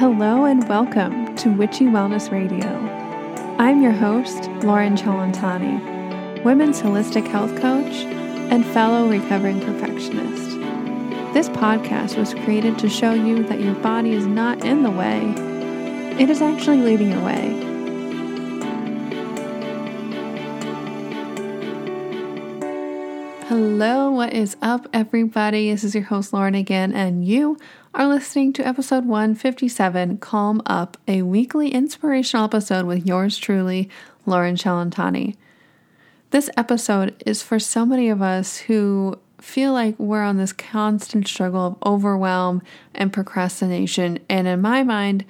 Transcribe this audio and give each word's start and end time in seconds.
Hello 0.00 0.46
and 0.46 0.66
welcome 0.66 1.36
to 1.36 1.50
Witchy 1.50 1.84
Wellness 1.84 2.30
Radio. 2.30 2.66
I'm 3.58 3.82
your 3.82 3.92
host, 3.92 4.48
Lauren 4.64 4.96
Chalantani, 4.96 6.42
women's 6.42 6.80
holistic 6.80 7.28
health 7.28 7.54
coach 7.60 8.06
and 8.50 8.64
fellow 8.64 9.10
recovering 9.10 9.60
perfectionist. 9.60 10.58
This 11.34 11.50
podcast 11.50 12.16
was 12.16 12.32
created 12.32 12.78
to 12.78 12.88
show 12.88 13.12
you 13.12 13.42
that 13.42 13.60
your 13.60 13.74
body 13.74 14.12
is 14.12 14.26
not 14.26 14.64
in 14.64 14.84
the 14.84 14.90
way, 14.90 15.34
it 16.18 16.30
is 16.30 16.40
actually 16.40 16.78
leading 16.78 17.10
your 17.10 17.22
way. 17.22 17.69
Hello, 23.50 24.12
what 24.12 24.32
is 24.32 24.56
up, 24.62 24.86
everybody? 24.92 25.72
This 25.72 25.82
is 25.82 25.92
your 25.92 26.04
host, 26.04 26.32
Lauren, 26.32 26.54
again, 26.54 26.92
and 26.92 27.26
you 27.26 27.58
are 27.92 28.06
listening 28.06 28.52
to 28.52 28.64
episode 28.64 29.06
157 29.06 30.18
Calm 30.18 30.62
Up, 30.66 30.96
a 31.08 31.22
weekly 31.22 31.70
inspirational 31.70 32.44
episode 32.44 32.86
with 32.86 33.04
yours 33.04 33.36
truly, 33.36 33.90
Lauren 34.24 34.54
Chalantani. 34.54 35.34
This 36.30 36.48
episode 36.56 37.20
is 37.26 37.42
for 37.42 37.58
so 37.58 37.84
many 37.84 38.08
of 38.08 38.22
us 38.22 38.58
who 38.58 39.18
feel 39.40 39.72
like 39.72 39.98
we're 39.98 40.22
on 40.22 40.36
this 40.36 40.52
constant 40.52 41.26
struggle 41.26 41.66
of 41.66 41.76
overwhelm 41.84 42.62
and 42.94 43.12
procrastination. 43.12 44.20
And 44.28 44.46
in 44.46 44.60
my 44.60 44.84
mind, 44.84 45.24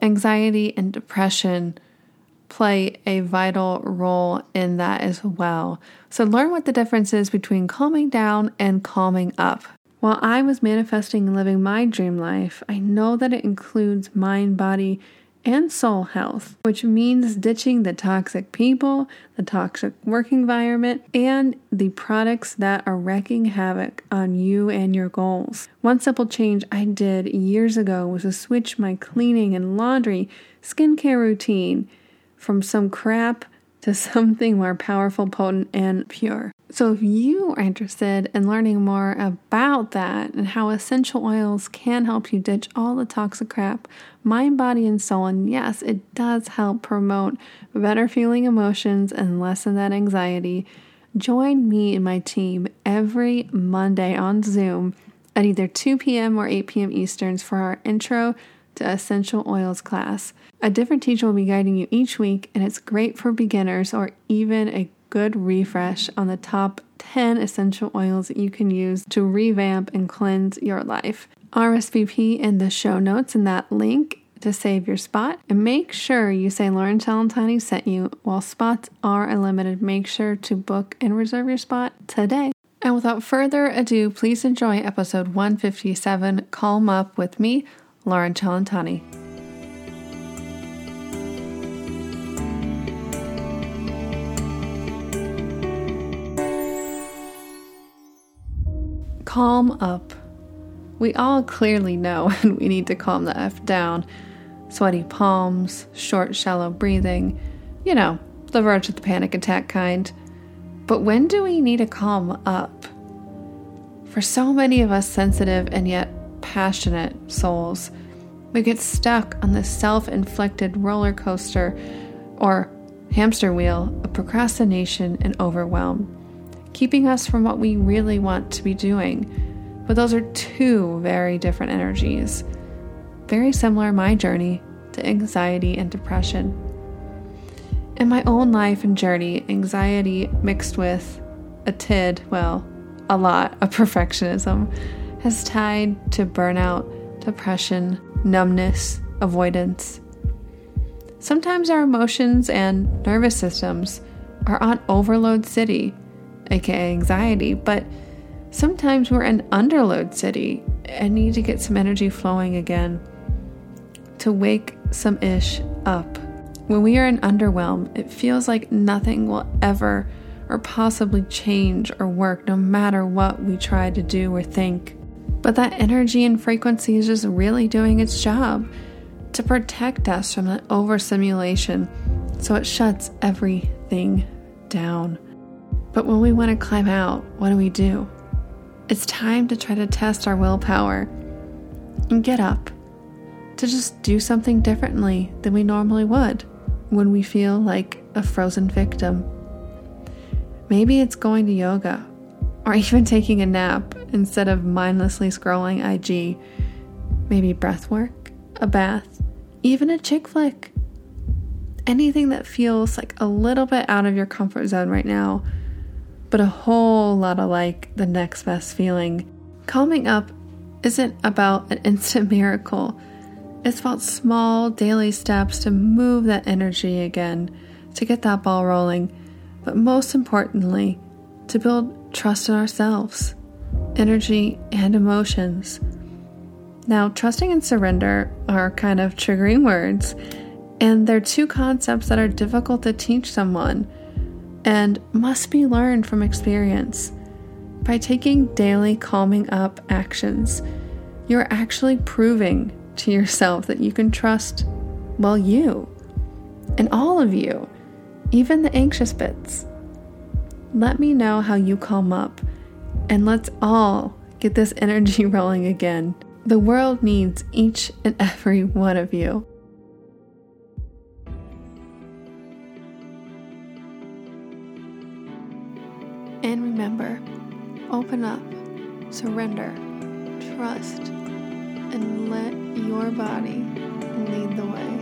anxiety 0.00 0.72
and 0.76 0.92
depression 0.92 1.78
play 2.60 2.94
a 3.06 3.20
vital 3.20 3.80
role 3.84 4.42
in 4.52 4.76
that 4.76 5.00
as 5.00 5.24
well. 5.24 5.80
So, 6.10 6.24
learn 6.24 6.50
what 6.50 6.66
the 6.66 6.72
difference 6.72 7.14
is 7.14 7.30
between 7.30 7.66
calming 7.66 8.10
down 8.10 8.52
and 8.58 8.84
calming 8.84 9.32
up. 9.38 9.64
While 10.00 10.18
I 10.20 10.42
was 10.42 10.62
manifesting 10.62 11.26
and 11.26 11.34
living 11.34 11.62
my 11.62 11.86
dream 11.86 12.18
life, 12.18 12.62
I 12.68 12.78
know 12.78 13.16
that 13.16 13.32
it 13.32 13.44
includes 13.44 14.14
mind, 14.14 14.58
body, 14.58 15.00
and 15.42 15.72
soul 15.72 16.02
health, 16.02 16.58
which 16.62 16.84
means 16.84 17.34
ditching 17.36 17.82
the 17.82 17.94
toxic 17.94 18.52
people, 18.52 19.08
the 19.36 19.42
toxic 19.42 19.94
work 20.04 20.30
environment, 20.30 21.02
and 21.14 21.58
the 21.72 21.88
products 21.88 22.54
that 22.56 22.82
are 22.86 22.98
wreaking 22.98 23.46
havoc 23.46 24.04
on 24.12 24.34
you 24.34 24.68
and 24.68 24.94
your 24.94 25.08
goals. 25.08 25.70
One 25.80 25.98
simple 25.98 26.26
change 26.26 26.64
I 26.70 26.84
did 26.84 27.26
years 27.28 27.78
ago 27.78 28.06
was 28.06 28.20
to 28.20 28.32
switch 28.32 28.78
my 28.78 28.96
cleaning 28.96 29.56
and 29.56 29.78
laundry 29.78 30.28
skincare 30.62 31.16
routine 31.16 31.88
from 32.40 32.62
some 32.62 32.90
crap 32.90 33.44
to 33.82 33.94
something 33.94 34.56
more 34.56 34.74
powerful, 34.74 35.28
potent, 35.28 35.68
and 35.72 36.08
pure. 36.08 36.52
So, 36.72 36.92
if 36.92 37.02
you 37.02 37.54
are 37.56 37.62
interested 37.62 38.30
in 38.32 38.48
learning 38.48 38.84
more 38.84 39.12
about 39.18 39.90
that 39.90 40.34
and 40.34 40.48
how 40.48 40.68
essential 40.68 41.26
oils 41.26 41.66
can 41.66 42.04
help 42.04 42.32
you 42.32 42.38
ditch 42.38 42.68
all 42.76 42.94
the 42.94 43.04
toxic 43.04 43.48
crap, 43.50 43.88
mind, 44.22 44.56
body, 44.56 44.86
and 44.86 45.02
soul, 45.02 45.26
and 45.26 45.50
yes, 45.50 45.82
it 45.82 46.14
does 46.14 46.48
help 46.48 46.82
promote 46.82 47.36
better 47.74 48.06
feeling 48.06 48.44
emotions 48.44 49.10
and 49.10 49.40
lessen 49.40 49.74
that 49.74 49.90
anxiety, 49.90 50.64
join 51.16 51.68
me 51.68 51.96
and 51.96 52.04
my 52.04 52.20
team 52.20 52.68
every 52.86 53.48
Monday 53.50 54.14
on 54.14 54.44
Zoom 54.44 54.94
at 55.34 55.44
either 55.44 55.66
2 55.66 55.98
p.m. 55.98 56.38
or 56.38 56.46
8 56.46 56.66
p.m. 56.68 56.92
Easterns 56.92 57.42
for 57.42 57.58
our 57.58 57.80
intro 57.84 58.36
to 58.80 58.90
essential 58.90 59.44
oils 59.46 59.80
class. 59.82 60.32
A 60.62 60.70
different 60.70 61.02
teacher 61.02 61.26
will 61.26 61.34
be 61.34 61.44
guiding 61.44 61.76
you 61.76 61.86
each 61.90 62.18
week, 62.18 62.50
and 62.54 62.64
it's 62.64 62.78
great 62.78 63.18
for 63.18 63.30
beginners 63.30 63.92
or 63.94 64.10
even 64.28 64.68
a 64.68 64.90
good 65.10 65.36
refresh 65.36 66.08
on 66.16 66.28
the 66.28 66.36
top 66.36 66.80
10 66.98 67.36
essential 67.36 67.90
oils 67.94 68.28
that 68.28 68.36
you 68.36 68.50
can 68.50 68.70
use 68.70 69.04
to 69.10 69.22
revamp 69.22 69.92
and 69.92 70.08
cleanse 70.08 70.56
your 70.58 70.82
life. 70.82 71.28
RSVP 71.52 72.38
in 72.38 72.58
the 72.58 72.70
show 72.70 72.98
notes 72.98 73.34
and 73.34 73.46
that 73.46 73.70
link 73.70 74.20
to 74.40 74.52
save 74.52 74.86
your 74.86 74.96
spot. 74.96 75.40
And 75.48 75.62
make 75.62 75.92
sure 75.92 76.30
you 76.30 76.48
say 76.48 76.70
Lauren 76.70 76.98
Chalantani 76.98 77.60
sent 77.60 77.86
you. 77.86 78.10
While 78.22 78.40
spots 78.40 78.88
are 79.04 79.28
unlimited, 79.28 79.82
make 79.82 80.06
sure 80.06 80.36
to 80.36 80.56
book 80.56 80.96
and 81.00 81.16
reserve 81.16 81.48
your 81.48 81.58
spot 81.58 81.92
today. 82.06 82.52
And 82.80 82.94
without 82.94 83.22
further 83.22 83.66
ado, 83.66 84.08
please 84.08 84.44
enjoy 84.44 84.78
episode 84.78 85.34
157 85.34 86.46
Calm 86.50 86.88
Up 86.88 87.18
with 87.18 87.38
me, 87.38 87.66
Lauren 88.04 88.34
Chalantani. 88.34 89.02
calm 99.30 99.70
up. 99.80 100.12
We 100.98 101.14
all 101.14 101.44
clearly 101.44 101.96
know 101.96 102.30
when 102.42 102.56
we 102.56 102.66
need 102.66 102.88
to 102.88 102.96
calm 102.96 103.26
the 103.26 103.38
F 103.38 103.64
down. 103.64 104.04
Sweaty 104.68 105.04
palms, 105.04 105.86
short, 105.92 106.34
shallow 106.34 106.68
breathing, 106.68 107.38
you 107.84 107.94
know, 107.94 108.18
the 108.50 108.60
verge 108.60 108.88
of 108.88 108.96
the 108.96 109.00
panic 109.00 109.34
attack 109.34 109.68
kind. 109.68 110.10
But 110.86 111.02
when 111.02 111.28
do 111.28 111.44
we 111.44 111.60
need 111.60 111.76
to 111.76 111.86
calm 111.86 112.42
up? 112.44 112.86
For 114.06 114.20
so 114.20 114.52
many 114.52 114.82
of 114.82 114.90
us 114.90 115.08
sensitive 115.08 115.68
and 115.70 115.86
yet 115.86 116.08
passionate 116.42 117.14
souls, 117.30 117.90
we 118.52 118.62
get 118.62 118.80
stuck 118.80 119.36
on 119.42 119.52
the 119.52 119.64
self 119.64 120.08
inflicted 120.08 120.76
roller 120.76 121.12
coaster 121.12 121.78
or 122.38 122.70
hamster 123.12 123.52
wheel 123.52 123.94
of 124.04 124.12
procrastination 124.12 125.18
and 125.20 125.38
overwhelm 125.40 126.16
keeping 126.72 127.06
us 127.06 127.26
from 127.26 127.44
what 127.44 127.58
we 127.58 127.76
really 127.76 128.18
want 128.18 128.50
to 128.52 128.62
be 128.62 128.74
doing. 128.74 129.84
But 129.86 129.96
those 129.96 130.14
are 130.14 130.20
two 130.32 131.00
very 131.00 131.38
different 131.38 131.72
energies. 131.72 132.44
Very 133.26 133.52
similar 133.52 133.92
my 133.92 134.14
journey 134.14 134.62
to 134.92 135.06
anxiety 135.06 135.76
and 135.76 135.90
depression. 135.90 136.56
In 137.96 138.08
my 138.08 138.22
own 138.24 138.50
life 138.50 138.82
and 138.84 138.96
journey, 138.96 139.44
anxiety 139.48 140.28
mixed 140.42 140.78
with 140.78 141.20
a 141.66 141.72
tid, 141.72 142.22
well, 142.30 142.66
a 143.08 143.16
lot 143.16 143.58
of 143.60 143.70
perfectionism, 143.76 144.72
has 145.22 145.44
tied 145.44 146.12
to 146.12 146.26
burnout, 146.26 147.20
depression, 147.20 148.00
numbness, 148.24 149.00
avoidance. 149.20 150.00
Sometimes 151.18 151.68
our 151.68 151.82
emotions 151.82 152.48
and 152.48 153.02
nervous 153.04 153.36
systems 153.36 154.00
are 154.46 154.62
on 154.62 154.80
overload 154.88 155.44
city 155.44 155.94
aka 156.50 156.92
anxiety, 156.92 157.54
but 157.54 157.84
sometimes 158.50 159.10
we're 159.10 159.22
in 159.22 159.42
underload 159.50 160.14
city 160.14 160.62
and 160.84 161.14
need 161.14 161.34
to 161.34 161.42
get 161.42 161.60
some 161.60 161.76
energy 161.76 162.10
flowing 162.10 162.56
again 162.56 163.00
to 164.18 164.32
wake 164.32 164.76
some 164.90 165.18
ish 165.22 165.60
up. 165.86 166.18
When 166.66 166.82
we 166.82 166.98
are 166.98 167.06
in 167.06 167.18
underwhelm, 167.18 167.96
it 167.96 168.10
feels 168.10 168.46
like 168.46 168.70
nothing 168.70 169.28
will 169.28 169.46
ever 169.62 170.08
or 170.48 170.58
possibly 170.58 171.22
change 171.22 171.92
or 171.98 172.08
work 172.08 172.46
no 172.46 172.56
matter 172.56 173.06
what 173.06 173.42
we 173.42 173.56
try 173.56 173.90
to 173.90 174.02
do 174.02 174.34
or 174.34 174.42
think. 174.42 174.96
But 175.42 175.54
that 175.56 175.72
energy 175.72 176.24
and 176.24 176.40
frequency 176.40 176.96
is 176.96 177.06
just 177.06 177.24
really 177.24 177.66
doing 177.66 178.00
its 178.00 178.22
job 178.22 178.70
to 179.32 179.42
protect 179.42 180.08
us 180.08 180.34
from 180.34 180.46
that 180.46 180.64
overstimulation 180.70 181.88
so 182.42 182.54
it 182.54 182.66
shuts 182.66 183.10
everything 183.22 184.26
down. 184.68 185.18
But 185.92 186.06
when 186.06 186.20
we 186.20 186.32
want 186.32 186.50
to 186.50 186.66
climb 186.66 186.88
out, 186.88 187.24
what 187.38 187.50
do 187.50 187.56
we 187.56 187.70
do? 187.70 188.08
It's 188.88 189.06
time 189.06 189.48
to 189.48 189.56
try 189.56 189.74
to 189.74 189.86
test 189.86 190.26
our 190.26 190.36
willpower 190.36 191.02
and 192.10 192.24
get 192.24 192.40
up 192.40 192.70
to 193.56 193.66
just 193.66 194.00
do 194.02 194.18
something 194.18 194.60
differently 194.60 195.32
than 195.42 195.52
we 195.52 195.62
normally 195.62 196.04
would 196.04 196.42
when 196.90 197.12
we 197.12 197.22
feel 197.22 197.58
like 197.58 198.02
a 198.14 198.22
frozen 198.22 198.68
victim. 198.68 199.24
Maybe 200.68 201.00
it's 201.00 201.14
going 201.14 201.46
to 201.46 201.52
yoga 201.52 202.09
or 202.70 202.74
even 202.74 203.04
taking 203.04 203.42
a 203.42 203.46
nap 203.46 203.94
instead 204.12 204.48
of 204.48 204.64
mindlessly 204.64 205.28
scrolling 205.28 205.84
IG. 205.84 206.38
Maybe 207.28 207.52
breath 207.52 207.90
work, 207.90 208.30
a 208.56 208.66
bath, 208.66 209.22
even 209.62 209.90
a 209.90 209.98
chick 209.98 210.28
flick. 210.28 210.72
Anything 211.86 212.28
that 212.28 212.46
feels 212.46 212.96
like 212.96 213.14
a 213.18 213.26
little 213.26 213.66
bit 213.66 213.88
out 213.88 214.06
of 214.06 214.14
your 214.14 214.26
comfort 214.26 214.68
zone 214.68 214.88
right 214.88 215.04
now 215.04 215.42
but 216.30 216.40
a 216.40 216.46
whole 216.46 217.16
lot 217.16 217.38
of 217.38 217.50
like 217.50 217.94
the 217.96 218.06
next 218.06 218.44
best 218.44 218.76
feeling. 218.76 219.28
Calming 219.66 220.06
up 220.06 220.30
isn't 220.82 221.14
about 221.24 221.70
an 221.70 221.78
instant 221.84 222.30
miracle, 222.30 222.98
it's 223.64 223.80
about 223.80 224.00
small 224.00 224.70
daily 224.70 225.12
steps 225.12 225.58
to 225.60 225.70
move 225.70 226.24
that 226.24 226.46
energy 226.46 227.00
again, 227.00 227.54
to 227.94 228.04
get 228.06 228.22
that 228.22 228.42
ball 228.42 228.64
rolling, 228.64 229.14
but 229.64 229.76
most 229.76 230.14
importantly, 230.14 230.98
to 231.48 231.58
build 231.58 231.94
trust 232.12 232.48
in 232.48 232.54
ourselves, 232.54 233.34
energy, 233.96 234.58
and 234.72 234.94
emotions. 234.94 235.80
Now, 236.86 237.10
trusting 237.10 237.52
and 237.52 237.64
surrender 237.64 238.32
are 238.48 238.70
kind 238.70 239.00
of 239.00 239.14
triggering 239.14 239.64
words, 239.64 240.14
and 240.80 241.06
they're 241.06 241.20
two 241.20 241.46
concepts 241.46 242.08
that 242.08 242.18
are 242.18 242.28
difficult 242.28 242.82
to 242.82 242.92
teach 242.92 243.30
someone 243.30 243.86
and 244.64 245.00
must 245.12 245.50
be 245.50 245.66
learned 245.66 246.06
from 246.06 246.22
experience. 246.22 247.12
By 247.82 247.98
taking 247.98 248.46
daily 248.54 248.96
calming 248.96 249.48
up 249.50 249.80
actions, 249.88 250.62
you're 251.28 251.46
actually 251.50 251.96
proving 251.98 252.72
to 252.96 253.10
yourself 253.10 253.66
that 253.66 253.80
you 253.80 253.92
can 253.92 254.10
trust, 254.10 254.64
well, 255.18 255.38
you 255.38 255.88
and 256.78 256.88
all 256.92 257.20
of 257.20 257.32
you, 257.34 257.68
even 258.32 258.62
the 258.62 258.74
anxious 258.74 259.12
bits. 259.12 259.66
Let 260.72 261.00
me 261.00 261.14
know 261.14 261.40
how 261.40 261.56
you 261.56 261.76
calm 261.76 262.12
up, 262.12 262.40
and 263.08 263.26
let's 263.26 263.50
all 263.60 264.16
get 264.38 264.54
this 264.54 264.72
energy 264.78 265.26
rolling 265.26 265.66
again. 265.66 266.14
The 266.46 266.58
world 266.58 267.02
needs 267.02 267.44
each 267.52 267.92
and 268.04 268.16
every 268.18 268.64
one 268.64 268.96
of 268.96 269.12
you. 269.12 269.46
And 276.42 276.62
remember, 276.62 277.20
open 277.90 278.24
up, 278.24 278.40
surrender, 279.12 279.74
trust, 280.56 281.02
and 281.02 282.30
let 282.30 282.54
your 282.86 283.10
body 283.10 283.62
lead 284.26 284.56
the 284.56 284.64
way. 284.64 284.99